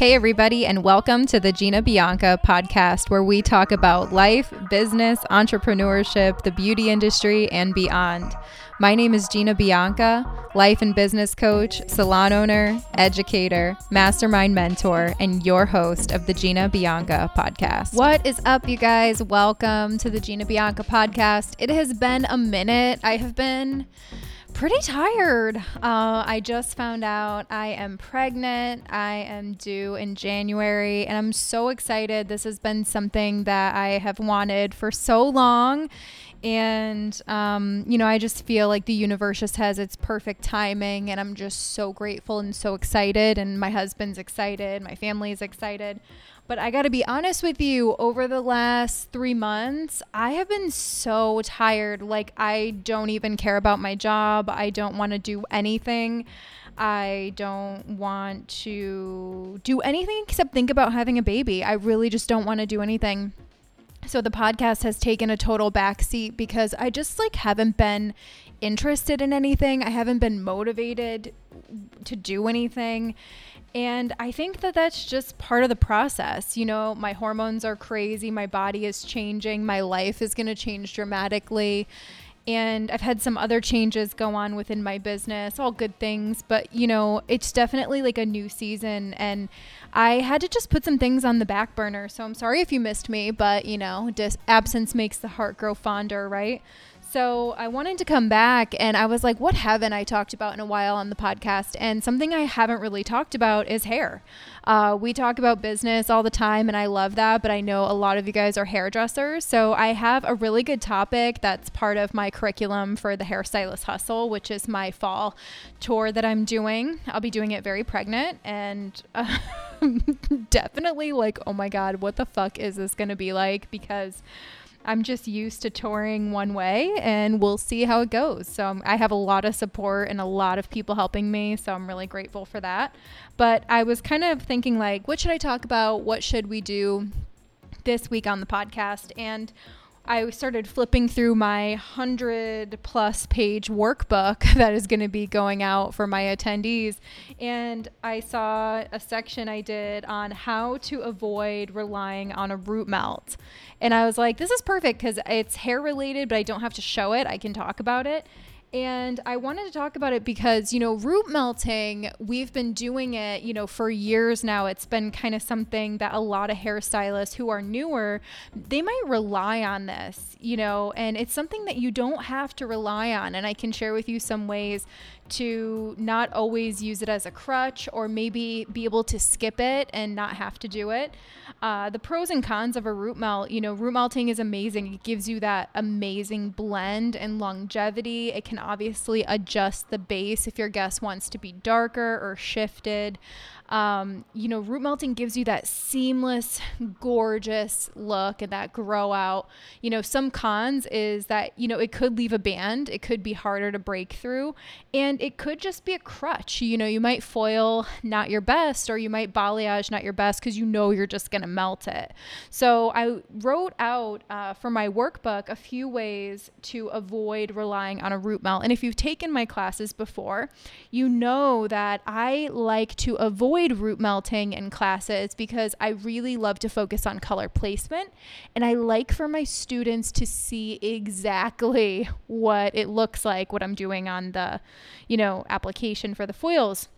Hey, 0.00 0.14
everybody, 0.14 0.64
and 0.64 0.82
welcome 0.82 1.26
to 1.26 1.38
the 1.38 1.52
Gina 1.52 1.82
Bianca 1.82 2.40
podcast, 2.42 3.10
where 3.10 3.22
we 3.22 3.42
talk 3.42 3.70
about 3.70 4.14
life, 4.14 4.50
business, 4.70 5.18
entrepreneurship, 5.30 6.40
the 6.40 6.50
beauty 6.50 6.88
industry, 6.88 7.52
and 7.52 7.74
beyond. 7.74 8.34
My 8.78 8.94
name 8.94 9.12
is 9.12 9.28
Gina 9.28 9.54
Bianca, 9.54 10.24
life 10.54 10.80
and 10.80 10.94
business 10.94 11.34
coach, 11.34 11.86
salon 11.86 12.32
owner, 12.32 12.82
educator, 12.94 13.76
mastermind 13.90 14.54
mentor, 14.54 15.12
and 15.20 15.44
your 15.44 15.66
host 15.66 16.12
of 16.12 16.24
the 16.24 16.32
Gina 16.32 16.70
Bianca 16.70 17.30
podcast. 17.36 17.92
What 17.92 18.26
is 18.26 18.40
up, 18.46 18.66
you 18.66 18.78
guys? 18.78 19.22
Welcome 19.22 19.98
to 19.98 20.08
the 20.08 20.18
Gina 20.18 20.46
Bianca 20.46 20.82
podcast. 20.82 21.56
It 21.58 21.68
has 21.68 21.92
been 21.92 22.24
a 22.24 22.38
minute. 22.38 23.00
I 23.04 23.18
have 23.18 23.36
been 23.36 23.84
pretty 24.60 24.78
tired. 24.82 25.56
Uh, 25.56 26.22
I 26.26 26.42
just 26.44 26.76
found 26.76 27.02
out 27.02 27.46
I 27.48 27.68
am 27.68 27.96
pregnant. 27.96 28.84
I 28.90 29.14
am 29.14 29.54
due 29.54 29.94
in 29.94 30.14
January, 30.16 31.06
and 31.06 31.16
I'm 31.16 31.32
so 31.32 31.70
excited. 31.70 32.28
This 32.28 32.44
has 32.44 32.58
been 32.58 32.84
something 32.84 33.44
that 33.44 33.74
I 33.74 33.92
have 33.92 34.18
wanted 34.18 34.74
for 34.74 34.90
so 34.90 35.26
long. 35.26 35.88
And, 36.44 37.18
um, 37.26 37.86
you 37.88 37.96
know, 37.96 38.06
I 38.06 38.18
just 38.18 38.44
feel 38.44 38.68
like 38.68 38.84
the 38.84 38.92
universe 38.92 39.40
just 39.40 39.56
has 39.56 39.78
its 39.78 39.96
perfect 39.96 40.42
timing, 40.42 41.10
and 41.10 41.18
I'm 41.18 41.34
just 41.34 41.72
so 41.72 41.94
grateful 41.94 42.38
and 42.38 42.54
so 42.54 42.74
excited. 42.74 43.38
And 43.38 43.58
my 43.58 43.70
husband's 43.70 44.18
excited, 44.18 44.82
my 44.82 44.94
family 44.94 45.32
is 45.32 45.40
excited. 45.40 46.00
But 46.50 46.58
I 46.58 46.72
got 46.72 46.82
to 46.82 46.90
be 46.90 47.06
honest 47.06 47.44
with 47.44 47.60
you, 47.60 47.94
over 48.00 48.26
the 48.26 48.40
last 48.40 49.12
three 49.12 49.34
months, 49.34 50.02
I 50.12 50.32
have 50.32 50.48
been 50.48 50.72
so 50.72 51.42
tired. 51.44 52.02
Like, 52.02 52.32
I 52.36 52.74
don't 52.82 53.08
even 53.08 53.36
care 53.36 53.56
about 53.56 53.78
my 53.78 53.94
job. 53.94 54.50
I 54.50 54.70
don't 54.70 54.98
want 54.98 55.12
to 55.12 55.18
do 55.20 55.44
anything. 55.52 56.24
I 56.76 57.34
don't 57.36 57.86
want 57.90 58.48
to 58.64 59.60
do 59.62 59.78
anything 59.78 60.24
except 60.26 60.52
think 60.52 60.70
about 60.70 60.92
having 60.92 61.18
a 61.18 61.22
baby. 61.22 61.62
I 61.62 61.74
really 61.74 62.10
just 62.10 62.28
don't 62.28 62.46
want 62.46 62.58
to 62.58 62.66
do 62.66 62.82
anything. 62.82 63.32
So 64.10 64.20
the 64.20 64.28
podcast 64.28 64.82
has 64.82 64.98
taken 64.98 65.30
a 65.30 65.36
total 65.36 65.70
backseat 65.70 66.36
because 66.36 66.74
I 66.74 66.90
just 66.90 67.16
like 67.16 67.36
haven't 67.36 67.76
been 67.76 68.12
interested 68.60 69.22
in 69.22 69.32
anything. 69.32 69.84
I 69.84 69.90
haven't 69.90 70.18
been 70.18 70.42
motivated 70.42 71.32
to 72.06 72.16
do 72.16 72.48
anything. 72.48 73.14
And 73.72 74.12
I 74.18 74.32
think 74.32 74.62
that 74.62 74.74
that's 74.74 75.04
just 75.04 75.38
part 75.38 75.62
of 75.62 75.68
the 75.68 75.76
process. 75.76 76.56
You 76.56 76.66
know, 76.66 76.92
my 76.96 77.12
hormones 77.12 77.64
are 77.64 77.76
crazy, 77.76 78.32
my 78.32 78.48
body 78.48 78.84
is 78.84 79.04
changing, 79.04 79.64
my 79.64 79.80
life 79.80 80.20
is 80.20 80.34
going 80.34 80.48
to 80.48 80.56
change 80.56 80.92
dramatically. 80.92 81.86
And 82.48 82.90
I've 82.90 83.02
had 83.02 83.22
some 83.22 83.38
other 83.38 83.60
changes 83.60 84.12
go 84.12 84.34
on 84.34 84.56
within 84.56 84.82
my 84.82 84.98
business, 84.98 85.60
all 85.60 85.70
good 85.70 85.96
things, 86.00 86.42
but 86.42 86.74
you 86.74 86.88
know, 86.88 87.20
it's 87.28 87.52
definitely 87.52 88.02
like 88.02 88.18
a 88.18 88.26
new 88.26 88.48
season 88.48 89.14
and 89.14 89.48
I 89.92 90.20
had 90.20 90.40
to 90.42 90.48
just 90.48 90.70
put 90.70 90.84
some 90.84 90.98
things 90.98 91.24
on 91.24 91.38
the 91.38 91.46
back 91.46 91.74
burner. 91.74 92.08
So 92.08 92.24
I'm 92.24 92.34
sorry 92.34 92.60
if 92.60 92.72
you 92.72 92.80
missed 92.80 93.08
me, 93.08 93.30
but 93.30 93.64
you 93.64 93.78
know, 93.78 94.10
dis- 94.14 94.38
absence 94.46 94.94
makes 94.94 95.18
the 95.18 95.28
heart 95.28 95.56
grow 95.56 95.74
fonder, 95.74 96.28
right? 96.28 96.62
So 97.10 97.56
I 97.58 97.66
wanted 97.66 97.98
to 97.98 98.04
come 98.04 98.28
back 98.28 98.72
and 98.78 98.96
I 98.96 99.06
was 99.06 99.24
like, 99.24 99.40
what 99.40 99.56
haven't 99.56 99.92
I 99.92 100.04
talked 100.04 100.32
about 100.32 100.54
in 100.54 100.60
a 100.60 100.64
while 100.64 100.94
on 100.94 101.10
the 101.10 101.16
podcast? 101.16 101.74
And 101.80 102.04
something 102.04 102.32
I 102.32 102.42
haven't 102.42 102.80
really 102.80 103.02
talked 103.02 103.34
about 103.34 103.66
is 103.66 103.82
hair. 103.82 104.22
Uh, 104.62 104.96
we 105.00 105.12
talk 105.12 105.40
about 105.40 105.60
business 105.60 106.08
all 106.08 106.22
the 106.22 106.30
time 106.30 106.68
and 106.68 106.76
I 106.76 106.86
love 106.86 107.16
that, 107.16 107.42
but 107.42 107.50
I 107.50 107.60
know 107.60 107.82
a 107.82 107.92
lot 107.92 108.16
of 108.16 108.28
you 108.28 108.32
guys 108.32 108.56
are 108.56 108.66
hairdressers. 108.66 109.44
So 109.44 109.72
I 109.72 109.88
have 109.88 110.24
a 110.24 110.36
really 110.36 110.62
good 110.62 110.80
topic 110.80 111.40
that's 111.40 111.68
part 111.68 111.96
of 111.96 112.14
my 112.14 112.30
curriculum 112.30 112.94
for 112.94 113.16
the 113.16 113.24
Hairstylist 113.24 113.84
Hustle, 113.84 114.30
which 114.30 114.48
is 114.48 114.68
my 114.68 114.92
fall 114.92 115.36
tour 115.80 116.12
that 116.12 116.24
I'm 116.24 116.44
doing. 116.44 117.00
I'll 117.08 117.20
be 117.20 117.30
doing 117.30 117.50
it 117.50 117.64
very 117.64 117.82
pregnant 117.82 118.38
and 118.44 119.02
uh, 119.16 119.38
definitely 120.50 121.12
like, 121.12 121.38
oh 121.46 121.52
my 121.52 121.68
God, 121.68 121.96
what 121.96 122.16
the 122.16 122.26
fuck 122.26 122.58
is 122.58 122.76
this 122.76 122.94
going 122.94 123.08
to 123.08 123.16
be 123.16 123.32
like? 123.32 123.70
Because 123.70 124.22
I'm 124.84 125.02
just 125.02 125.28
used 125.28 125.60
to 125.62 125.70
touring 125.70 126.32
one 126.32 126.54
way 126.54 126.94
and 127.00 127.40
we'll 127.40 127.58
see 127.58 127.84
how 127.84 128.00
it 128.00 128.10
goes. 128.10 128.48
So 128.48 128.66
um, 128.66 128.82
I 128.86 128.96
have 128.96 129.10
a 129.10 129.16
lot 129.16 129.44
of 129.44 129.54
support 129.54 130.08
and 130.08 130.20
a 130.20 130.24
lot 130.24 130.58
of 130.58 130.70
people 130.70 130.94
helping 130.94 131.30
me. 131.30 131.56
So 131.56 131.74
I'm 131.74 131.86
really 131.86 132.06
grateful 132.06 132.46
for 132.46 132.60
that. 132.60 132.94
But 133.36 133.64
I 133.68 133.82
was 133.82 134.00
kind 134.00 134.24
of 134.24 134.42
thinking, 134.42 134.78
like, 134.78 135.06
what 135.06 135.20
should 135.20 135.30
I 135.30 135.38
talk 135.38 135.64
about? 135.64 135.98
What 135.98 136.24
should 136.24 136.46
we 136.46 136.60
do 136.60 137.08
this 137.84 138.10
week 138.10 138.26
on 138.26 138.40
the 138.40 138.46
podcast? 138.46 139.12
And 139.18 139.52
I 140.04 140.28
started 140.30 140.66
flipping 140.66 141.08
through 141.08 141.34
my 141.34 141.70
100 141.70 142.78
plus 142.82 143.26
page 143.26 143.68
workbook 143.68 144.54
that 144.54 144.72
is 144.74 144.86
going 144.86 145.00
to 145.00 145.08
be 145.08 145.26
going 145.26 145.62
out 145.62 145.94
for 145.94 146.06
my 146.06 146.22
attendees. 146.22 146.96
And 147.38 147.88
I 148.02 148.20
saw 148.20 148.84
a 148.90 148.98
section 148.98 149.48
I 149.48 149.60
did 149.60 150.04
on 150.06 150.30
how 150.32 150.78
to 150.78 151.00
avoid 151.00 151.70
relying 151.72 152.32
on 152.32 152.50
a 152.50 152.56
root 152.56 152.88
melt. 152.88 153.36
And 153.80 153.94
I 153.94 154.04
was 154.06 154.18
like, 154.18 154.38
this 154.38 154.50
is 154.50 154.60
perfect 154.62 155.00
because 155.00 155.18
it's 155.26 155.56
hair 155.56 155.80
related, 155.80 156.28
but 156.28 156.36
I 156.36 156.42
don't 156.42 156.60
have 156.60 156.74
to 156.74 156.82
show 156.82 157.12
it. 157.12 157.26
I 157.26 157.38
can 157.38 157.52
talk 157.52 157.78
about 157.78 158.06
it. 158.06 158.26
And 158.72 159.18
I 159.26 159.36
wanted 159.36 159.66
to 159.66 159.72
talk 159.72 159.96
about 159.96 160.12
it 160.12 160.24
because, 160.24 160.72
you 160.72 160.78
know, 160.78 160.94
root 160.94 161.28
melting, 161.28 162.12
we've 162.20 162.52
been 162.52 162.72
doing 162.72 163.14
it, 163.14 163.42
you 163.42 163.52
know, 163.52 163.66
for 163.66 163.90
years 163.90 164.44
now. 164.44 164.66
It's 164.66 164.86
been 164.86 165.10
kind 165.10 165.34
of 165.34 165.42
something 165.42 165.98
that 165.98 166.14
a 166.14 166.20
lot 166.20 166.50
of 166.50 166.56
hairstylists 166.58 167.34
who 167.34 167.48
are 167.48 167.62
newer, 167.62 168.20
they 168.54 168.80
might 168.80 169.02
rely 169.06 169.64
on 169.64 169.86
this, 169.86 170.36
you 170.38 170.56
know, 170.56 170.92
and 170.92 171.16
it's 171.16 171.32
something 171.32 171.64
that 171.64 171.76
you 171.76 171.90
don't 171.90 172.24
have 172.24 172.54
to 172.56 172.66
rely 172.66 173.12
on. 173.12 173.34
And 173.34 173.44
I 173.44 173.54
can 173.54 173.72
share 173.72 173.92
with 173.92 174.08
you 174.08 174.20
some 174.20 174.46
ways 174.46 174.86
to 175.30 175.94
not 175.98 176.32
always 176.32 176.82
use 176.82 177.02
it 177.02 177.08
as 177.08 177.24
a 177.24 177.30
crutch 177.30 177.88
or 177.92 178.08
maybe 178.08 178.66
be 178.72 178.84
able 178.84 179.04
to 179.04 179.18
skip 179.18 179.60
it 179.60 179.88
and 179.92 180.14
not 180.14 180.34
have 180.34 180.58
to 180.60 180.68
do 180.68 180.90
it. 180.90 181.14
Uh, 181.62 181.90
the 181.90 181.98
pros 181.98 182.30
and 182.30 182.42
cons 182.42 182.76
of 182.76 182.86
a 182.86 182.92
root 182.92 183.16
melt, 183.16 183.50
you 183.50 183.60
know, 183.60 183.72
root 183.72 183.92
melting 183.92 184.28
is 184.28 184.38
amazing. 184.38 184.94
It 184.94 185.02
gives 185.02 185.28
you 185.28 185.40
that 185.40 185.70
amazing 185.74 186.50
blend 186.50 187.16
and 187.16 187.38
longevity. 187.38 188.32
It 188.32 188.44
can 188.44 188.58
obviously 188.60 189.24
adjust 189.24 189.90
the 189.90 189.98
base 189.98 190.46
if 190.46 190.58
your 190.58 190.68
guest 190.68 191.02
wants 191.02 191.28
to 191.30 191.38
be 191.38 191.52
darker 191.52 192.18
or 192.22 192.36
shifted. 192.36 193.18
Um, 193.70 194.24
you 194.34 194.48
know, 194.48 194.58
root 194.58 194.82
melting 194.82 195.14
gives 195.14 195.36
you 195.36 195.44
that 195.44 195.68
seamless, 195.68 196.60
gorgeous 197.00 197.88
look 197.94 198.42
and 198.42 198.50
that 198.50 198.72
grow 198.72 199.12
out. 199.12 199.48
You 199.80 199.90
know, 199.90 200.02
some 200.02 200.32
cons 200.32 200.86
is 200.86 201.26
that, 201.26 201.52
you 201.56 201.68
know, 201.68 201.78
it 201.78 201.92
could 201.92 202.18
leave 202.18 202.32
a 202.32 202.38
band, 202.38 202.88
it 202.88 203.00
could 203.00 203.22
be 203.22 203.32
harder 203.32 203.70
to 203.70 203.78
break 203.78 204.14
through, 204.14 204.56
and 204.92 205.22
it 205.22 205.36
could 205.36 205.60
just 205.60 205.84
be 205.84 205.94
a 205.94 206.00
crutch. 206.00 206.60
You 206.60 206.78
know, 206.78 206.86
you 206.86 207.00
might 207.00 207.22
foil 207.22 207.86
not 208.02 208.28
your 208.28 208.40
best 208.40 208.90
or 208.90 208.98
you 208.98 209.08
might 209.08 209.32
balayage 209.32 209.88
not 209.90 210.02
your 210.02 210.12
best 210.12 210.40
because 210.40 210.58
you 210.58 210.66
know 210.66 210.90
you're 210.90 211.06
just 211.06 211.30
going 211.30 211.42
to 211.42 211.48
melt 211.48 211.86
it. 211.86 212.12
So 212.50 212.90
I 212.90 213.20
wrote 213.38 213.74
out 213.78 214.24
uh, 214.28 214.54
for 214.54 214.70
my 214.70 214.88
workbook 214.88 215.48
a 215.48 215.56
few 215.56 215.88
ways 215.88 216.50
to 216.62 216.88
avoid 216.88 217.52
relying 217.52 218.02
on 218.02 218.12
a 218.12 218.18
root 218.18 218.42
melt. 218.42 218.49
And 218.58 218.72
if 218.72 218.82
you've 218.82 218.96
taken 218.96 219.32
my 219.32 219.44
classes 219.44 219.92
before, 219.92 220.50
you 220.90 221.08
know 221.08 221.68
that 221.68 222.00
I 222.06 222.48
like 222.50 222.96
to 222.96 223.14
avoid 223.14 223.72
root 223.72 224.00
melting 224.00 224.52
in 224.52 224.70
classes 224.70 225.34
because 225.34 225.74
I 225.80 225.90
really 225.90 226.36
love 226.36 226.58
to 226.60 226.68
focus 226.68 227.06
on 227.06 227.20
color 227.20 227.48
placement 227.48 228.12
and 228.54 228.64
I 228.64 228.74
like 228.74 229.12
for 229.12 229.28
my 229.28 229.44
students 229.44 230.10
to 230.12 230.26
see 230.26 230.78
exactly 230.82 232.08
what 232.26 232.74
it 232.74 232.88
looks 232.88 233.24
like 233.24 233.52
what 233.52 233.62
I'm 233.62 233.74
doing 233.74 234.08
on 234.08 234.32
the, 234.32 234.60
you 235.06 235.16
know, 235.16 235.44
application 235.48 236.14
for 236.14 236.26
the 236.26 236.32
foils 236.32 236.88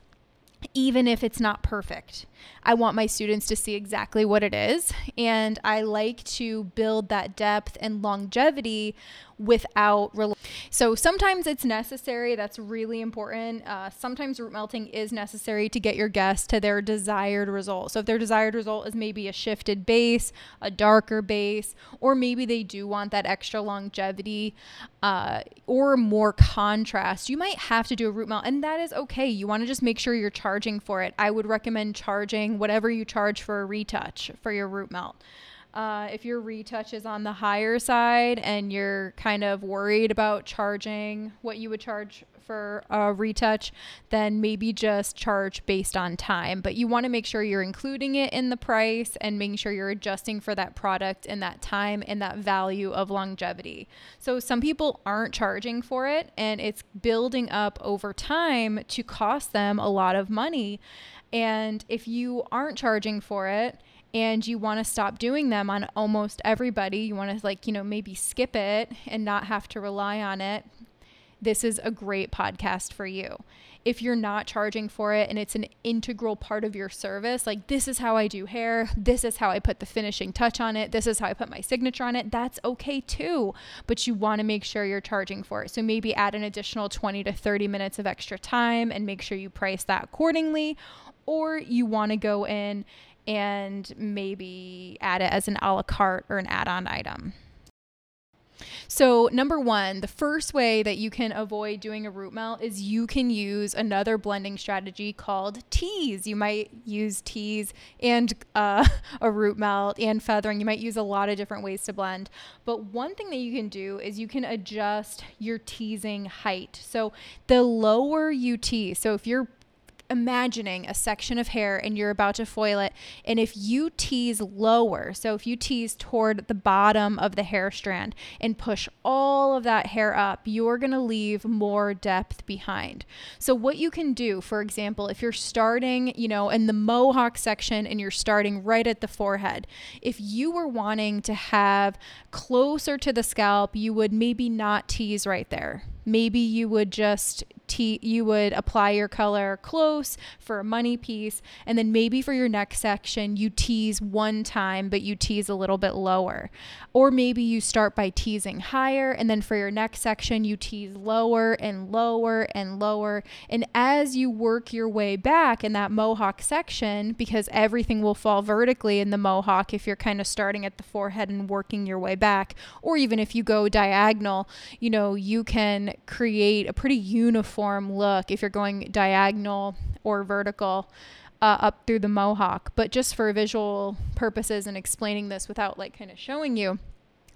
even 0.75 1.07
if 1.07 1.23
it's 1.23 1.41
not 1.41 1.63
perfect. 1.63 2.27
I 2.65 2.75
want 2.75 2.95
my 2.95 3.07
students 3.07 3.47
to 3.47 3.57
see 3.57 3.75
exactly 3.75 4.25
what 4.25 4.43
it 4.43 4.55
is. 4.55 4.93
And 5.19 5.59
I 5.65 5.83
like 5.83 6.23
to 6.25 6.65
build 6.65 7.09
that 7.09 7.37
depth 7.37 7.77
and 7.81 8.03
longevity 8.03 8.95
without 9.43 10.11
rel- 10.15 10.37
so 10.71 10.95
sometimes 10.95 11.47
it's 11.47 11.65
necessary 11.65 12.37
that's 12.37 12.59
really 12.59 13.01
important 13.01 13.67
uh, 13.67 13.91
sometimes 13.91 14.39
root 14.39 14.53
melting 14.53 14.87
is 14.89 15.13
necessary 15.13 15.69
to 15.69 15.81
get 15.81 15.97
your 15.97 16.09
guests 16.09 16.47
to 16.47 16.61
their 16.61 16.81
desired 16.81 17.49
result 17.49 17.91
so 17.91 18.01
if 18.01 18.07
their 18.07 18.19
desired 18.19 18.55
result 18.55 18.87
is 18.87 18.95
maybe 18.95 19.27
a 19.27 19.33
shifted 19.33 19.85
base 19.85 20.33
a 20.61 20.71
darker 20.71 21.21
base 21.21 21.75
or 22.01 22.15
maybe 22.15 22.45
they 22.47 22.63
do 22.63 22.87
want 22.87 23.11
that 23.11 23.27
extra 23.27 23.61
longevity 23.61 24.55
uh, 25.03 25.41
or 25.67 25.97
more 25.97 26.33
contrast 26.33 27.29
you 27.29 27.37
might 27.37 27.59
have 27.59 27.89
to 27.89 27.97
do 27.97 28.09
a 28.09 28.13
root 28.13 28.29
melt 28.29 28.45
and 28.47 28.63
that 28.63 28.79
is 28.79 28.93
okay 28.93 29.27
you 29.27 29.47
want 29.47 29.61
to 29.63 29.67
just 29.67 29.83
make 29.83 29.99
sure 29.99 30.15
you're 30.15 30.31
charging 30.53 30.79
for 30.79 31.01
it 31.01 31.15
i 31.19 31.31
would 31.31 31.47
recommend 31.47 31.95
charging 31.95 32.59
whatever 32.59 32.91
you 32.91 33.07
charge 33.07 33.41
for 33.41 33.63
a 33.63 33.65
retouch 33.65 34.31
for 34.43 34.53
your 34.53 34.69
root 34.69 34.91
melt. 34.91 35.17
Uh, 35.73 36.07
if 36.13 36.27
your 36.27 36.39
retouch 36.39 36.93
is 36.93 37.07
on 37.07 37.25
the 37.25 37.33
higher 37.33 37.79
side 37.79 38.39
and 38.41 38.71
you're 38.71 39.13
kind 39.17 39.43
of 39.43 39.63
worried 39.63 40.11
about 40.11 40.45
charging 40.45 41.33
what 41.41 41.57
you 41.57 41.71
would 41.71 41.81
charge 41.81 42.25
for 42.43 42.85
a 42.91 43.13
retouch, 43.13 43.73
then 44.11 44.41
maybe 44.41 44.73
just 44.73 45.17
charge 45.17 45.65
based 45.67 45.97
on 45.97 46.17
time. 46.17 46.61
But 46.61 46.75
you 46.75 46.87
want 46.87 47.05
to 47.05 47.11
make 47.11 47.27
sure 47.27 47.43
you're 47.43 47.63
including 47.63 48.15
it 48.15 48.33
in 48.33 48.51
the 48.51 48.57
price 48.57 49.17
and 49.21 49.39
making 49.39 49.57
sure 49.57 49.73
you're 49.73 49.91
adjusting 49.91 50.41
for 50.41 50.55
that 50.55 50.75
product 50.75 51.27
and 51.27 51.43
that 51.43 51.63
time 51.63 52.03
and 52.07 52.21
that 52.21 52.39
value 52.39 52.93
of 52.93 53.11
longevity. 53.11 53.89
So 54.19 54.41
some 54.41 54.61
people 54.61 55.01
aren't 55.07 55.35
charging 55.35 55.83
for 55.83 56.09
it 56.09 56.31
and 56.37 56.61
it's 56.61 56.83
building 57.01 57.51
up 57.51 57.79
over 57.81 58.13
time 58.13 58.81
to 58.89 59.03
cost 59.03 59.53
them 59.53 59.79
a 59.79 59.89
lot 59.89 60.17
of 60.17 60.29
money. 60.29 60.81
And 61.33 61.85
if 61.89 62.07
you 62.07 62.45
aren't 62.53 62.77
charging 62.77 63.21
for 63.21 63.49
it, 63.49 63.79
and 64.15 64.47
you 64.47 64.59
want 64.59 64.79
to 64.79 64.85
stop 64.85 65.19
doing 65.19 65.49
them 65.49 65.71
on 65.71 65.89
almost 65.97 66.43
everybody, 66.45 66.99
you 66.99 67.15
want 67.15 67.39
to 67.39 67.47
like, 67.47 67.67
you 67.67 67.73
know, 67.73 67.83
maybe 67.83 68.15
skip 68.15 68.55
it 68.55 68.93
and 69.07 69.25
not 69.25 69.47
have 69.47 69.67
to 69.69 69.81
rely 69.81 70.21
on 70.21 70.41
it, 70.41 70.65
this 71.43 71.65
is 71.65 71.81
a 71.83 71.91
great 71.91 72.31
podcast 72.31 72.93
for 72.93 73.05
you. 73.05 73.37
If 73.85 74.01
you're 74.01 74.15
not 74.15 74.47
charging 74.47 74.89
for 74.89 75.13
it 75.13 75.29
and 75.29 75.37
it's 75.37 75.57
an 75.57 75.67
integral 75.83 76.37
part 76.37 76.63
of 76.63 76.77
your 76.77 76.89
service, 76.89 77.49
like 77.49 77.67
this 77.67 77.89
is 77.89 77.99
how 77.99 78.17
I 78.17 78.29
do 78.29 78.47
hair, 78.47 78.89
this 78.97 79.25
is 79.25 79.39
how 79.39 79.51
I 79.51 79.59
put 79.59 79.81
the 79.81 79.87
finishing 79.87 80.33
touch 80.33 80.61
on 80.61 80.77
it, 80.77 80.93
this 80.93 81.05
is 81.05 81.19
how 81.19 81.27
I 81.27 81.35
put 81.35 81.51
my 81.51 81.61
signature 81.61 82.05
on 82.05 82.15
it, 82.15 82.31
that's 82.31 82.61
okay 82.65 83.01
too. 83.01 83.55
But 83.89 84.07
you 84.07 84.15
want 84.15 84.39
to 84.39 84.45
make 84.45 84.63
sure 84.63 84.85
you're 84.85 85.01
charging 85.01 85.43
for 85.43 85.65
it. 85.65 85.73
So 85.73 85.83
maybe 85.83 86.15
add 86.15 86.37
an 86.37 86.45
additional 86.45 86.89
20 86.89 87.25
to 87.25 87.33
30 87.33 87.67
minutes 87.67 87.99
of 87.99 88.07
extra 88.07 88.39
time 88.39 88.93
and 88.93 89.05
make 89.05 89.21
sure 89.21 89.37
you 89.37 89.51
price 89.51 89.83
that 89.85 90.05
accordingly. 90.05 90.79
Or 91.27 91.59
you 91.59 91.85
want 91.85 92.13
to 92.13 92.17
go 92.17 92.47
in 92.47 92.85
and 93.27 93.93
maybe 93.97 94.97
add 95.01 95.23
it 95.23 95.33
as 95.33 95.49
an 95.49 95.57
a 95.61 95.75
la 95.75 95.83
carte 95.83 96.25
or 96.29 96.39
an 96.39 96.47
add 96.47 96.69
on 96.69 96.87
item. 96.87 97.33
So, 98.89 99.29
number 99.33 99.59
one, 99.59 100.01
the 100.01 100.09
first 100.09 100.55
way 100.55 100.83
that 100.83 100.99
you 100.99 101.11
can 101.11 101.33
avoid 101.33 101.81
doing 101.81 102.07
a 102.07 102.11
root 102.11 102.33
melt 102.33 102.63
is 102.63 102.83
you 102.83 103.07
can 103.07 103.31
use 103.31 103.75
another 103.75 104.19
blending 104.19 104.59
strategy 104.59 105.13
called 105.13 105.69
tease. 105.71 106.27
You 106.27 106.37
might 106.37 106.71
use 106.85 107.21
tease 107.21 107.73
and 108.01 108.33
uh, 108.55 108.87
a 109.21 109.31
root 109.31 109.59
melt 109.59 109.99
and 109.99 110.23
feathering. 110.23 110.61
You 110.61 110.67
might 110.67 110.79
use 110.79 110.97
a 110.97 111.03
lot 111.03 111.29
of 111.29 111.37
different 111.37 111.65
ways 111.65 111.83
to 111.85 111.93
blend. 111.93 112.31
But 112.65 112.85
one 112.85 113.15
thing 113.15 113.31
that 113.31 113.37
you 113.37 113.53
can 113.53 113.69
do 113.69 113.99
is 113.99 114.19
you 114.19 114.29
can 114.29 114.45
adjust 114.45 115.25
your 115.39 115.59
teasing 115.59 116.27
height. 116.27 116.81
So, 116.83 117.13
the 117.47 117.63
lower 117.63 118.31
you 118.31 118.57
tease, 118.57 118.99
so 118.99 119.15
if 119.15 119.27
you're 119.27 119.49
imagining 120.13 120.87
a 120.87 120.95
section 120.95 121.39
of 121.39 121.49
hair 121.49 121.79
and 121.79 121.97
you're 121.97 122.11
about 122.11 122.35
to 122.37 122.47
foil 122.47 122.79
it. 122.79 122.93
And 123.25 123.41
if 123.41 123.57
you 123.57 123.91
tease 123.97 124.41
lower, 124.41 125.15
so 125.15 125.35
if 125.35 125.47
you 125.47 125.57
tease 125.57 125.95
toward 125.95 126.47
the 126.47 126.55
bottom 126.55 127.19
of 127.19 127.35
the 127.35 127.43
hair 127.43 127.71
strand 127.71 128.15
and 128.41 128.59
push 128.59 128.89
all 129.05 129.57
of 129.57 129.65
that 129.65 129.87
hair 129.87 130.15
up, 130.15 130.43
you're 130.45 130.77
going 130.79 130.93
to 130.93 131.01
leave 131.01 131.45
more 131.45 131.95
depth 131.95 132.45
behind. 132.45 133.07
So, 133.39 133.55
what 133.55 133.79
you 133.79 133.91
can 133.91 134.13
do, 134.13 134.41
for 134.41 134.61
example, 134.61 135.09
if 135.09 135.23
you're 135.23 135.33
starting, 135.33 136.13
you 136.15 136.29
know, 136.29 136.51
in 136.51 136.67
the 136.67 136.73
mohawk 136.75 137.39
section 137.39 137.87
and 137.87 137.99
you're 137.99 138.11
starting 138.11 138.63
right 138.63 138.87
at 138.87 139.01
the 139.01 139.09
forehead, 139.09 139.67
if 140.03 140.21
you 140.21 140.53
were 140.53 140.69
wanting 140.69 141.23
to 141.23 141.35
have 141.35 141.99
closer 142.31 142.99
to 142.99 143.13
the 143.13 143.23
scalp, 143.23 143.75
you 143.75 143.95
would 143.95 144.13
maybe 144.13 144.51
not 144.51 144.89
tease 144.89 145.27
right 145.27 145.49
there. 145.49 145.85
Maybe 146.05 146.39
you 146.39 146.69
would 146.69 146.91
just 146.91 147.45
te- 147.73 148.01
you 148.03 148.25
would 148.25 148.53
apply 148.53 148.91
your 148.91 149.09
color 149.09 149.59
close 149.63 150.19
for 150.39 150.61
a 150.61 150.65
money 150.65 150.97
piece 150.97 151.41
and 151.65 151.79
then 151.79 151.91
maybe 151.91 152.21
for 152.21 152.35
your 152.35 152.49
next 152.49 152.81
section 152.81 153.37
you 153.37 153.49
tease 153.49 154.01
one 154.03 154.45
time 154.45 154.89
but 154.89 155.01
you 155.01 155.17
tease 155.17 155.49
a 155.49 155.55
little 155.55 155.79
bit 155.79 155.95
lower. 155.95 156.51
Or 156.93 157.11
maybe 157.11 157.43
you 157.43 157.61
start 157.61 157.95
by 157.95 158.11
teasing 158.11 158.61
higher 158.61 159.13
and 159.13 159.31
then 159.31 159.41
for 159.41 159.57
your 159.57 159.71
next 159.71 160.01
section 160.01 160.45
you 160.45 160.57
tease 160.57 160.95
lower 160.95 161.55
and 161.55 161.91
lower 161.91 162.47
and 162.55 162.79
lower. 162.79 163.25
And 163.49 163.67
as 163.75 164.17
you 164.17 164.31
work 164.31 164.73
your 164.73 164.89
way 164.89 165.17
back 165.17 165.65
in 165.65 165.73
that 165.73 165.91
mohawk 165.91 166.43
section 166.43 167.13
because 167.13 167.49
everything 167.53 168.03
will 168.03 168.15
fall 168.15 168.43
vertically 168.43 169.01
in 169.01 169.11
the 169.11 169.19
mohawk 169.19 169.73
if 169.73 169.87
you're 169.87 169.97
kind 169.97 170.21
of 170.21 170.27
starting 170.27 170.67
at 170.67 170.77
the 170.77 170.83
forehead 170.83 171.31
and 171.31 171.49
working 171.49 171.87
your 171.87 171.99
way 171.99 172.15
back 172.15 172.55
or 172.83 172.97
even 172.97 173.19
if 173.19 173.35
you 173.35 173.43
go 173.43 173.69
diagonal 173.69 174.49
you 174.79 174.91
know 174.91 175.15
you 175.15 175.45
can 175.45 175.92
create 176.07 176.69
a 176.69 176.73
pretty 176.73 176.97
uniform 176.97 177.93
look 177.93 178.31
if 178.31 178.43
you're 178.43 178.51
going 178.51 178.89
diagonal 178.91 179.77
or 180.05 180.25
vertical 180.25 180.91
uh, 181.41 181.59
up 181.61 181.87
through 181.87 181.99
the 181.99 182.09
mohawk. 182.09 182.73
But 182.75 182.91
just 182.91 183.15
for 183.15 183.33
visual 183.33 183.97
purposes 184.15 184.67
and 184.67 184.77
explaining 184.77 185.29
this 185.29 185.49
without 185.49 185.79
like 185.79 185.99
kind 185.99 186.11
of 186.11 186.19
showing 186.19 186.57
you, 186.57 186.79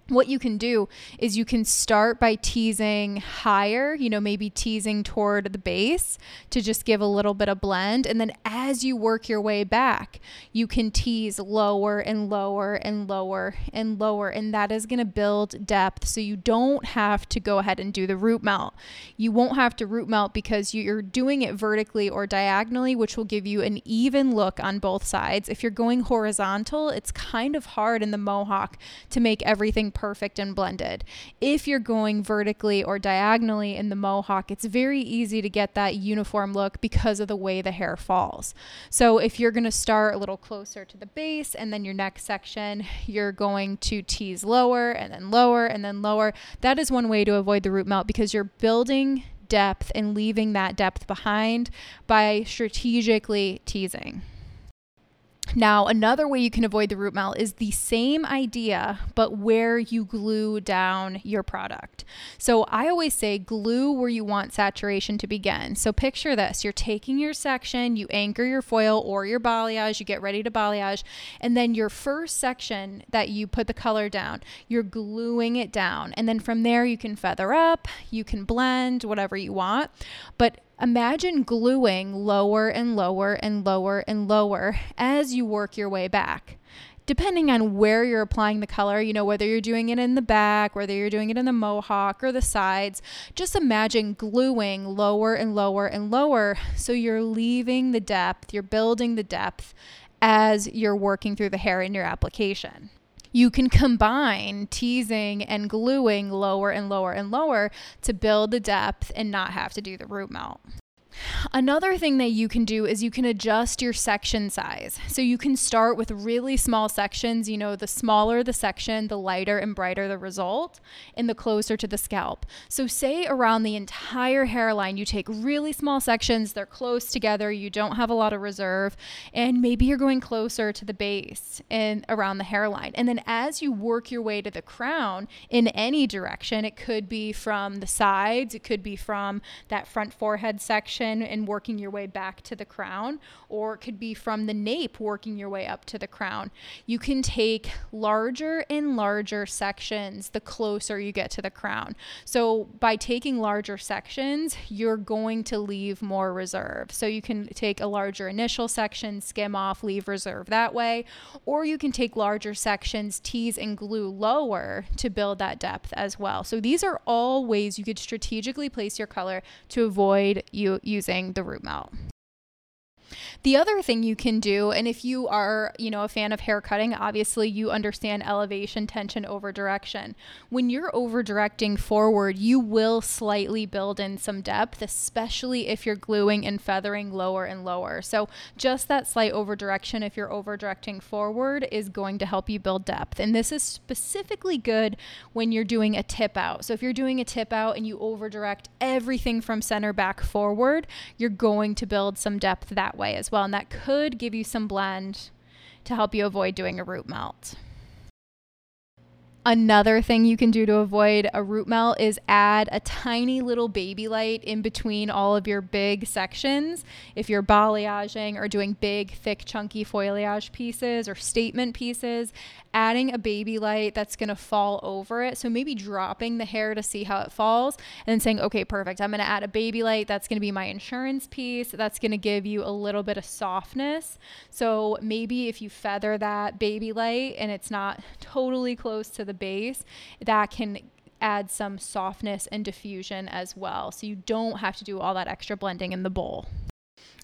what 0.08 0.28
you 0.28 0.38
can 0.38 0.56
do 0.56 0.88
is 1.18 1.36
you 1.36 1.44
can 1.44 1.64
start 1.64 2.20
by 2.20 2.36
teasing 2.36 3.16
higher, 3.16 3.94
you 3.94 4.08
know, 4.08 4.20
maybe 4.20 4.48
teasing 4.48 5.02
toward 5.02 5.52
the 5.52 5.58
base 5.58 6.16
to 6.50 6.60
just 6.60 6.84
give 6.84 7.00
a 7.00 7.06
little 7.06 7.34
bit 7.34 7.48
of 7.48 7.60
blend. 7.60 8.06
And 8.06 8.20
then 8.20 8.30
as 8.44 8.84
you 8.84 8.96
work 8.96 9.28
your 9.28 9.40
way 9.40 9.64
back, 9.64 10.20
you 10.52 10.68
can 10.68 10.92
tease 10.92 11.40
lower 11.40 11.98
and 11.98 12.30
lower 12.30 12.74
and 12.74 13.08
lower 13.08 13.54
and 13.72 13.98
lower. 13.98 14.28
And 14.28 14.54
that 14.54 14.70
is 14.70 14.86
going 14.86 15.00
to 15.00 15.04
build 15.04 15.66
depth. 15.66 16.06
So 16.06 16.20
you 16.20 16.36
don't 16.36 16.84
have 16.84 17.28
to 17.30 17.40
go 17.40 17.58
ahead 17.58 17.80
and 17.80 17.92
do 17.92 18.06
the 18.06 18.16
root 18.16 18.44
melt. 18.44 18.74
You 19.16 19.32
won't 19.32 19.56
have 19.56 19.74
to 19.76 19.86
root 19.86 20.08
melt 20.08 20.32
because 20.32 20.72
you're 20.72 21.02
doing 21.02 21.42
it 21.42 21.54
vertically 21.54 22.08
or 22.08 22.28
diagonally, 22.28 22.94
which 22.94 23.16
will 23.16 23.24
give 23.24 23.46
you 23.46 23.60
an 23.62 23.80
even 23.84 24.34
look 24.34 24.60
on 24.60 24.78
both 24.78 25.04
sides. 25.04 25.48
If 25.48 25.64
you're 25.64 25.70
going 25.70 26.00
horizontal, 26.02 26.90
it's 26.90 27.10
kind 27.10 27.56
of 27.56 27.66
hard 27.66 28.04
in 28.04 28.12
the 28.12 28.18
mohawk 28.18 28.78
to 29.10 29.18
make 29.18 29.42
everything 29.42 29.90
perfect 29.96 30.38
and 30.38 30.54
blended. 30.54 31.04
If 31.40 31.66
you're 31.66 31.78
going 31.78 32.22
vertically 32.22 32.84
or 32.84 32.98
diagonally 32.98 33.74
in 33.74 33.88
the 33.88 33.96
mohawk, 33.96 34.50
it's 34.50 34.66
very 34.66 35.00
easy 35.00 35.40
to 35.40 35.48
get 35.48 35.74
that 35.74 35.94
uniform 35.96 36.52
look 36.52 36.82
because 36.82 37.18
of 37.18 37.28
the 37.28 37.34
way 37.34 37.62
the 37.62 37.72
hair 37.72 37.96
falls. 37.96 38.54
So 38.90 39.16
if 39.16 39.40
you're 39.40 39.50
going 39.50 39.64
to 39.64 39.72
start 39.72 40.14
a 40.14 40.18
little 40.18 40.36
closer 40.36 40.84
to 40.84 40.98
the 40.98 41.06
base 41.06 41.54
and 41.54 41.72
then 41.72 41.82
your 41.82 41.94
next 41.94 42.26
section, 42.26 42.84
you're 43.06 43.32
going 43.32 43.78
to 43.78 44.02
tease 44.02 44.44
lower 44.44 44.90
and 44.90 45.14
then 45.14 45.30
lower 45.30 45.64
and 45.64 45.82
then 45.82 46.02
lower. 46.02 46.34
That 46.60 46.78
is 46.78 46.90
one 46.90 47.08
way 47.08 47.24
to 47.24 47.36
avoid 47.36 47.62
the 47.62 47.70
root 47.70 47.86
melt 47.86 48.06
because 48.06 48.34
you're 48.34 48.44
building 48.44 49.22
depth 49.48 49.90
and 49.94 50.14
leaving 50.14 50.52
that 50.52 50.76
depth 50.76 51.06
behind 51.06 51.70
by 52.06 52.44
strategically 52.46 53.62
teasing. 53.64 54.20
Now, 55.58 55.86
another 55.86 56.28
way 56.28 56.40
you 56.40 56.50
can 56.50 56.64
avoid 56.64 56.90
the 56.90 56.98
root 56.98 57.14
melt 57.14 57.38
is 57.38 57.54
the 57.54 57.70
same 57.70 58.26
idea, 58.26 58.98
but 59.14 59.38
where 59.38 59.78
you 59.78 60.04
glue 60.04 60.60
down 60.60 61.22
your 61.24 61.42
product. 61.42 62.04
So 62.36 62.64
I 62.64 62.88
always 62.88 63.14
say 63.14 63.38
glue 63.38 63.90
where 63.90 64.10
you 64.10 64.22
want 64.22 64.52
saturation 64.52 65.16
to 65.16 65.26
begin. 65.26 65.74
So 65.74 65.94
picture 65.94 66.36
this 66.36 66.62
you're 66.62 66.74
taking 66.74 67.18
your 67.18 67.32
section, 67.32 67.96
you 67.96 68.06
anchor 68.10 68.44
your 68.44 68.60
foil 68.60 69.02
or 69.06 69.24
your 69.24 69.40
balayage, 69.40 69.98
you 69.98 70.04
get 70.04 70.20
ready 70.20 70.42
to 70.42 70.50
balayage, 70.50 71.02
and 71.40 71.56
then 71.56 71.74
your 71.74 71.88
first 71.88 72.36
section 72.36 73.02
that 73.08 73.30
you 73.30 73.46
put 73.46 73.66
the 73.66 73.72
color 73.72 74.10
down, 74.10 74.42
you're 74.68 74.82
gluing 74.82 75.56
it 75.56 75.72
down. 75.72 76.12
And 76.18 76.28
then 76.28 76.38
from 76.38 76.64
there, 76.64 76.84
you 76.84 76.98
can 76.98 77.16
feather 77.16 77.54
up, 77.54 77.88
you 78.10 78.24
can 78.24 78.44
blend, 78.44 79.04
whatever 79.04 79.38
you 79.38 79.54
want. 79.54 79.90
But 80.36 80.60
Imagine 80.80 81.42
gluing 81.42 82.12
lower 82.12 82.68
and 82.68 82.96
lower 82.96 83.32
and 83.32 83.64
lower 83.64 84.04
and 84.06 84.28
lower 84.28 84.78
as 84.98 85.32
you 85.32 85.46
work 85.46 85.78
your 85.78 85.88
way 85.88 86.06
back. 86.06 86.58
Depending 87.06 87.50
on 87.50 87.76
where 87.76 88.04
you're 88.04 88.20
applying 88.20 88.60
the 88.60 88.66
color, 88.66 89.00
you 89.00 89.14
know, 89.14 89.24
whether 89.24 89.46
you're 89.46 89.62
doing 89.62 89.88
it 89.88 89.98
in 89.98 90.16
the 90.16 90.22
back, 90.22 90.76
whether 90.76 90.92
you're 90.92 91.08
doing 91.08 91.30
it 91.30 91.38
in 91.38 91.46
the 91.46 91.52
mohawk 91.52 92.22
or 92.22 92.30
the 92.30 92.42
sides, 92.42 93.00
just 93.34 93.56
imagine 93.56 94.12
gluing 94.12 94.84
lower 94.84 95.34
and 95.34 95.54
lower 95.54 95.86
and 95.86 96.10
lower. 96.10 96.58
So 96.76 96.92
you're 96.92 97.22
leaving 97.22 97.92
the 97.92 98.00
depth, 98.00 98.52
you're 98.52 98.62
building 98.62 99.14
the 99.14 99.22
depth 99.22 99.72
as 100.20 100.68
you're 100.68 100.96
working 100.96 101.36
through 101.36 101.50
the 101.50 101.58
hair 101.58 101.80
in 101.80 101.94
your 101.94 102.04
application 102.04 102.90
you 103.36 103.50
can 103.50 103.68
combine 103.68 104.66
teasing 104.68 105.42
and 105.42 105.68
gluing 105.68 106.30
lower 106.30 106.70
and 106.70 106.88
lower 106.88 107.12
and 107.12 107.30
lower 107.30 107.70
to 108.00 108.14
build 108.14 108.50
the 108.50 108.58
depth 108.58 109.12
and 109.14 109.30
not 109.30 109.50
have 109.50 109.74
to 109.74 109.82
do 109.82 109.98
the 109.98 110.06
root 110.06 110.30
melt. 110.30 110.58
Another 111.52 111.96
thing 111.98 112.18
that 112.18 112.30
you 112.30 112.48
can 112.48 112.64
do 112.64 112.84
is 112.86 113.02
you 113.02 113.10
can 113.10 113.24
adjust 113.24 113.82
your 113.82 113.92
section 113.92 114.50
size. 114.50 114.98
So 115.08 115.22
you 115.22 115.38
can 115.38 115.56
start 115.56 115.96
with 115.96 116.10
really 116.10 116.56
small 116.56 116.88
sections. 116.88 117.48
You 117.48 117.58
know, 117.58 117.76
the 117.76 117.86
smaller 117.86 118.42
the 118.42 118.52
section, 118.52 119.08
the 119.08 119.18
lighter 119.18 119.58
and 119.58 119.74
brighter 119.74 120.08
the 120.08 120.18
result, 120.18 120.80
and 121.14 121.28
the 121.28 121.34
closer 121.34 121.76
to 121.76 121.86
the 121.86 121.98
scalp. 121.98 122.46
So, 122.68 122.86
say 122.86 123.26
around 123.26 123.62
the 123.62 123.76
entire 123.76 124.46
hairline, 124.46 124.96
you 124.96 125.04
take 125.04 125.26
really 125.28 125.72
small 125.72 126.00
sections, 126.00 126.52
they're 126.52 126.66
close 126.66 127.06
together, 127.06 127.50
you 127.50 127.70
don't 127.70 127.96
have 127.96 128.10
a 128.10 128.14
lot 128.14 128.32
of 128.32 128.40
reserve, 128.40 128.96
and 129.32 129.60
maybe 129.60 129.84
you're 129.84 129.98
going 129.98 130.20
closer 130.20 130.72
to 130.72 130.84
the 130.84 130.94
base 130.94 131.60
and 131.70 132.04
around 132.08 132.38
the 132.38 132.44
hairline. 132.44 132.92
And 132.94 133.08
then 133.08 133.22
as 133.26 133.62
you 133.62 133.72
work 133.72 134.10
your 134.10 134.22
way 134.22 134.42
to 134.42 134.50
the 134.50 134.62
crown 134.62 135.28
in 135.50 135.68
any 135.68 136.06
direction, 136.06 136.64
it 136.64 136.76
could 136.76 137.08
be 137.08 137.32
from 137.32 137.76
the 137.76 137.86
sides, 137.86 138.54
it 138.54 138.62
could 138.62 138.82
be 138.82 138.96
from 138.96 139.42
that 139.68 139.86
front 139.86 140.12
forehead 140.12 140.60
section 140.60 141.15
and 141.22 141.46
working 141.46 141.78
your 141.78 141.90
way 141.90 142.06
back 142.06 142.42
to 142.42 142.56
the 142.56 142.64
crown, 142.64 143.20
or 143.48 143.74
it 143.74 143.78
could 143.78 143.98
be 143.98 144.14
from 144.14 144.46
the 144.46 144.54
nape 144.54 145.00
working 145.00 145.36
your 145.36 145.48
way 145.48 145.66
up 145.66 145.84
to 145.86 145.98
the 145.98 146.06
crown. 146.06 146.50
You 146.86 146.98
can 146.98 147.22
take 147.22 147.70
larger 147.92 148.64
and 148.70 148.96
larger 148.96 149.46
sections 149.46 150.30
the 150.30 150.40
closer 150.40 150.98
you 150.98 151.12
get 151.12 151.30
to 151.32 151.42
the 151.42 151.50
crown. 151.50 151.96
So 152.24 152.64
by 152.80 152.96
taking 152.96 153.38
larger 153.38 153.78
sections, 153.78 154.56
you're 154.68 154.96
going 154.96 155.44
to 155.44 155.58
leave 155.58 156.02
more 156.02 156.32
reserve. 156.32 156.92
So 156.92 157.06
you 157.06 157.22
can 157.22 157.46
take 157.48 157.80
a 157.80 157.86
larger 157.86 158.28
initial 158.28 158.68
section, 158.68 159.20
skim 159.20 159.54
off, 159.54 159.82
leave 159.82 160.08
reserve 160.08 160.46
that 160.46 160.74
way, 160.74 161.04
or 161.44 161.64
you 161.64 161.78
can 161.78 161.92
take 161.92 162.16
larger 162.16 162.54
sections, 162.54 163.20
tease 163.20 163.58
and 163.58 163.76
glue 163.76 164.08
lower 164.08 164.86
to 164.96 165.10
build 165.10 165.38
that 165.38 165.58
depth 165.58 165.92
as 165.94 166.18
well. 166.18 166.44
So 166.44 166.60
these 166.60 166.82
are 166.82 167.00
all 167.06 167.46
ways 167.46 167.78
you 167.78 167.84
could 167.84 167.98
strategically 167.98 168.68
place 168.68 168.98
your 168.98 169.06
color 169.06 169.42
to 169.68 169.84
avoid 169.84 170.42
you 170.52 170.95
using 170.96 171.34
the 171.34 171.44
root 171.44 171.62
melt. 171.62 171.92
The 173.42 173.56
other 173.56 173.82
thing 173.82 174.02
you 174.02 174.16
can 174.16 174.40
do, 174.40 174.72
and 174.72 174.88
if 174.88 175.04
you 175.04 175.28
are, 175.28 175.72
you 175.78 175.90
know, 175.90 176.04
a 176.04 176.08
fan 176.08 176.32
of 176.32 176.40
hair 176.40 176.60
cutting, 176.60 176.94
obviously 176.94 177.48
you 177.48 177.70
understand 177.70 178.26
elevation, 178.26 178.86
tension, 178.86 179.24
over 179.24 179.52
direction. 179.52 180.16
When 180.50 180.68
you're 180.70 180.94
over 180.94 181.22
directing 181.22 181.76
forward, 181.76 182.38
you 182.38 182.58
will 182.58 183.00
slightly 183.00 183.66
build 183.66 184.00
in 184.00 184.18
some 184.18 184.40
depth, 184.40 184.82
especially 184.82 185.68
if 185.68 185.86
you're 185.86 185.96
gluing 185.96 186.46
and 186.46 186.60
feathering 186.60 187.12
lower 187.12 187.44
and 187.44 187.64
lower. 187.64 188.02
So 188.02 188.28
just 188.56 188.88
that 188.88 189.06
slight 189.06 189.32
over 189.32 189.54
direction, 189.54 190.02
if 190.02 190.16
you're 190.16 190.32
over 190.32 190.56
directing 190.56 191.00
forward, 191.00 191.68
is 191.70 191.88
going 191.88 192.18
to 192.18 192.26
help 192.26 192.48
you 192.48 192.58
build 192.58 192.84
depth. 192.84 193.20
And 193.20 193.34
this 193.34 193.52
is 193.52 193.62
specifically 193.62 194.58
good 194.58 194.96
when 195.32 195.52
you're 195.52 195.64
doing 195.64 195.96
a 195.96 196.02
tip 196.02 196.36
out. 196.36 196.64
So 196.64 196.72
if 196.72 196.82
you're 196.82 196.92
doing 196.92 197.20
a 197.20 197.24
tip 197.24 197.52
out 197.52 197.76
and 197.76 197.86
you 197.86 197.98
over 197.98 198.28
direct 198.28 198.68
everything 198.80 199.40
from 199.40 199.62
center 199.62 199.92
back 199.92 200.20
forward, 200.20 200.86
you're 201.16 201.30
going 201.30 201.74
to 201.76 201.86
build 201.86 202.18
some 202.18 202.38
depth 202.38 202.70
that 202.70 202.96
way 202.96 203.14
as 203.14 203.25
well. 203.32 203.44
And 203.44 203.54
that 203.54 203.70
could 203.70 204.18
give 204.18 204.34
you 204.34 204.44
some 204.44 204.66
blend 204.66 205.30
to 205.84 205.94
help 205.94 206.14
you 206.14 206.26
avoid 206.26 206.54
doing 206.54 206.80
a 206.80 206.84
root 206.84 207.08
melt. 207.08 207.54
Another 209.48 210.02
thing 210.02 210.24
you 210.24 210.36
can 210.36 210.50
do 210.50 210.66
to 210.66 210.78
avoid 210.78 211.30
a 211.32 211.40
root 211.40 211.68
melt 211.68 212.00
is 212.00 212.18
add 212.26 212.68
a 212.72 212.80
tiny 212.80 213.40
little 213.40 213.68
baby 213.68 214.08
light 214.08 214.42
in 214.42 214.60
between 214.60 215.08
all 215.08 215.36
of 215.36 215.46
your 215.46 215.60
big 215.60 216.04
sections. 216.04 216.84
If 217.14 217.30
you're 217.30 217.44
balayaging 217.44 218.40
or 218.40 218.48
doing 218.48 218.72
big, 218.80 219.12
thick, 219.12 219.44
chunky 219.44 219.84
foilyage 219.84 220.50
pieces 220.50 221.08
or 221.08 221.14
statement 221.14 221.76
pieces, 221.76 222.32
adding 222.74 223.14
a 223.14 223.18
baby 223.18 223.58
light 223.60 223.94
that's 223.94 224.16
going 224.16 224.28
to 224.28 224.36
fall 224.36 224.80
over 224.82 225.22
it. 225.22 225.38
So 225.38 225.48
maybe 225.48 225.76
dropping 225.76 226.38
the 226.38 226.44
hair 226.44 226.74
to 226.74 226.82
see 226.82 227.04
how 227.04 227.20
it 227.20 227.30
falls 227.30 227.78
and 228.04 228.12
then 228.12 228.20
saying, 228.20 228.40
okay, 228.40 228.64
perfect. 228.64 229.00
I'm 229.00 229.10
going 229.10 229.20
to 229.20 229.24
add 229.24 229.44
a 229.44 229.48
baby 229.48 229.84
light. 229.84 230.08
That's 230.08 230.26
going 230.26 230.36
to 230.36 230.40
be 230.40 230.52
my 230.52 230.64
insurance 230.64 231.28
piece. 231.28 231.70
That's 231.70 232.00
going 232.00 232.10
to 232.10 232.18
give 232.18 232.44
you 232.44 232.64
a 232.64 232.70
little 232.70 233.04
bit 233.04 233.16
of 233.16 233.24
softness. 233.24 234.18
So 234.50 234.98
maybe 235.00 235.48
if 235.48 235.62
you 235.62 235.70
feather 235.70 236.18
that 236.18 236.58
baby 236.58 236.92
light 236.92 237.36
and 237.38 237.52
it's 237.52 237.70
not 237.70 238.00
totally 238.20 238.74
close 238.74 239.08
to 239.10 239.24
the 239.24 239.35
base, 239.36 239.84
that 240.24 240.50
can 240.50 240.78
add 241.20 241.50
some 241.50 241.78
softness 241.78 242.46
and 242.48 242.64
diffusion 242.64 243.28
as 243.28 243.56
well. 243.56 243.90
So 243.90 244.06
you 244.06 244.16
don't 244.16 244.58
have 244.58 244.76
to 244.76 244.84
do 244.84 245.00
all 245.00 245.14
that 245.14 245.28
extra 245.28 245.56
blending 245.56 245.92
in 245.92 246.02
the 246.02 246.10
bowl. 246.10 246.46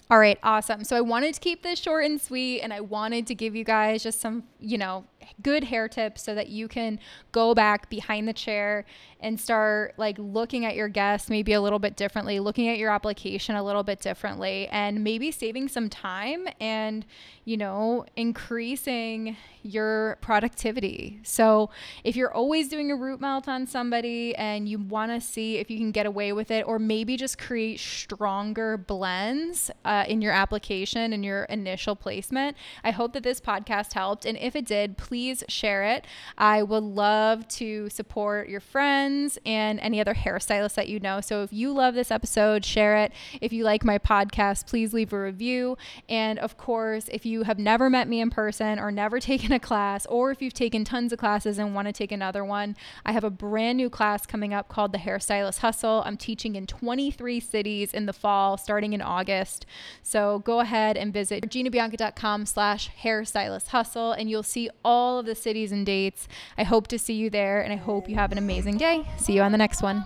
All 0.09 0.19
right, 0.19 0.37
awesome. 0.43 0.83
So 0.83 0.95
I 0.95 1.01
wanted 1.01 1.33
to 1.33 1.39
keep 1.39 1.63
this 1.63 1.79
short 1.79 2.05
and 2.05 2.19
sweet 2.19 2.61
and 2.61 2.73
I 2.73 2.81
wanted 2.81 3.25
to 3.27 3.35
give 3.35 3.55
you 3.55 3.63
guys 3.63 4.03
just 4.03 4.19
some, 4.19 4.43
you 4.59 4.77
know, 4.77 5.05
good 5.41 5.65
hair 5.65 5.87
tips 5.87 6.21
so 6.21 6.35
that 6.35 6.49
you 6.49 6.67
can 6.67 6.99
go 7.31 7.53
back 7.53 7.89
behind 7.89 8.27
the 8.27 8.33
chair 8.33 8.85
and 9.23 9.39
start 9.39 9.93
like 9.97 10.17
looking 10.19 10.65
at 10.65 10.75
your 10.75 10.89
guests 10.89 11.29
maybe 11.29 11.53
a 11.53 11.61
little 11.61 11.79
bit 11.79 11.95
differently, 11.95 12.39
looking 12.39 12.67
at 12.67 12.77
your 12.77 12.91
application 12.91 13.55
a 13.55 13.63
little 13.63 13.83
bit 13.83 14.01
differently, 14.01 14.67
and 14.67 15.03
maybe 15.03 15.31
saving 15.31 15.69
some 15.69 15.89
time 15.89 16.47
and, 16.59 17.05
you 17.45 17.55
know, 17.55 18.05
increasing 18.17 19.37
your 19.63 20.17
productivity. 20.19 21.21
So, 21.23 21.69
if 22.03 22.17
you're 22.17 22.33
always 22.33 22.67
doing 22.67 22.91
a 22.91 22.95
root 22.97 23.21
melt 23.21 23.47
on 23.47 23.65
somebody 23.65 24.35
and 24.35 24.67
you 24.67 24.77
want 24.77 25.11
to 25.11 25.25
see 25.25 25.57
if 25.57 25.71
you 25.71 25.77
can 25.77 25.91
get 25.91 26.05
away 26.05 26.33
with 26.33 26.51
it, 26.51 26.67
or 26.67 26.77
maybe 26.77 27.15
just 27.15 27.37
create 27.37 27.79
stronger 27.79 28.75
blends 28.75 29.71
uh, 29.85 30.03
in 30.07 30.21
your 30.21 30.33
application 30.33 31.13
and 31.13 31.23
your 31.23 31.43
initial 31.45 31.95
placement, 31.95 32.57
I 32.83 32.91
hope 32.91 33.13
that 33.13 33.23
this 33.23 33.39
podcast 33.39 33.93
helped. 33.93 34.25
And 34.25 34.37
if 34.37 34.53
it 34.55 34.65
did, 34.65 34.97
please 34.97 35.12
please 35.13 35.43
share 35.47 35.83
it. 35.83 36.07
I 36.39 36.63
would 36.63 36.81
love 36.81 37.47
to 37.49 37.87
support 37.89 38.49
your 38.49 38.59
friends 38.59 39.37
and 39.45 39.79
any 39.79 40.01
other 40.01 40.15
hairstylists 40.15 40.73
that 40.73 40.87
you 40.87 40.99
know. 40.99 41.21
So 41.21 41.43
if 41.43 41.53
you 41.53 41.71
love 41.71 41.93
this 41.93 42.09
episode, 42.09 42.65
share 42.65 42.97
it. 42.97 43.11
If 43.39 43.53
you 43.53 43.63
like 43.63 43.85
my 43.85 43.99
podcast, 43.99 44.65
please 44.65 44.91
leave 44.91 45.13
a 45.13 45.21
review. 45.21 45.77
And 46.09 46.39
of 46.39 46.57
course, 46.57 47.09
if 47.11 47.27
you 47.27 47.43
have 47.43 47.59
never 47.59 47.91
met 47.91 48.07
me 48.07 48.21
in 48.21 48.31
person 48.31 48.79
or 48.79 48.89
never 48.89 49.19
taken 49.33 49.51
a 49.51 49.59
class, 49.59 50.07
or 50.07 50.31
if 50.31 50.41
you've 50.41 50.55
taken 50.55 50.83
tons 50.83 51.13
of 51.13 51.19
classes 51.19 51.59
and 51.59 51.75
want 51.75 51.87
to 51.89 51.93
take 51.93 52.11
another 52.11 52.43
one, 52.43 52.75
I 53.05 53.11
have 53.11 53.23
a 53.23 53.29
brand 53.29 53.77
new 53.77 53.91
class 53.91 54.25
coming 54.25 54.51
up 54.51 54.67
called 54.67 54.93
the 54.93 54.97
Hairstylist 54.97 55.59
Hustle. 55.59 56.01
I'm 56.07 56.17
teaching 56.17 56.55
in 56.55 56.65
23 56.65 57.39
cities 57.39 57.93
in 57.93 58.07
the 58.07 58.13
fall, 58.13 58.57
starting 58.57 58.93
in 58.93 59.01
August. 59.03 59.67
So 60.01 60.39
go 60.39 60.59
ahead 60.59 60.97
and 60.97 61.13
visit 61.13 61.43
ginabianca.com 61.51 62.47
slash 62.47 62.89
hairstylist 63.03 63.67
hustle, 63.67 64.13
and 64.13 64.27
you'll 64.29 64.41
see 64.41 64.69
all 64.83 65.02
all 65.03 65.19
of 65.19 65.25
the 65.25 65.35
cities 65.35 65.71
and 65.71 65.85
dates. 65.85 66.27
I 66.57 66.63
hope 66.63 66.87
to 66.87 66.97
see 66.97 67.13
you 67.13 67.29
there 67.29 67.61
and 67.61 67.73
I 67.73 67.75
hope 67.75 68.09
you 68.09 68.15
have 68.15 68.31
an 68.31 68.37
amazing 68.37 68.77
day. 68.77 69.05
See 69.17 69.33
you 69.33 69.41
on 69.41 69.51
the 69.51 69.57
next 69.57 69.81
one. 69.81 70.05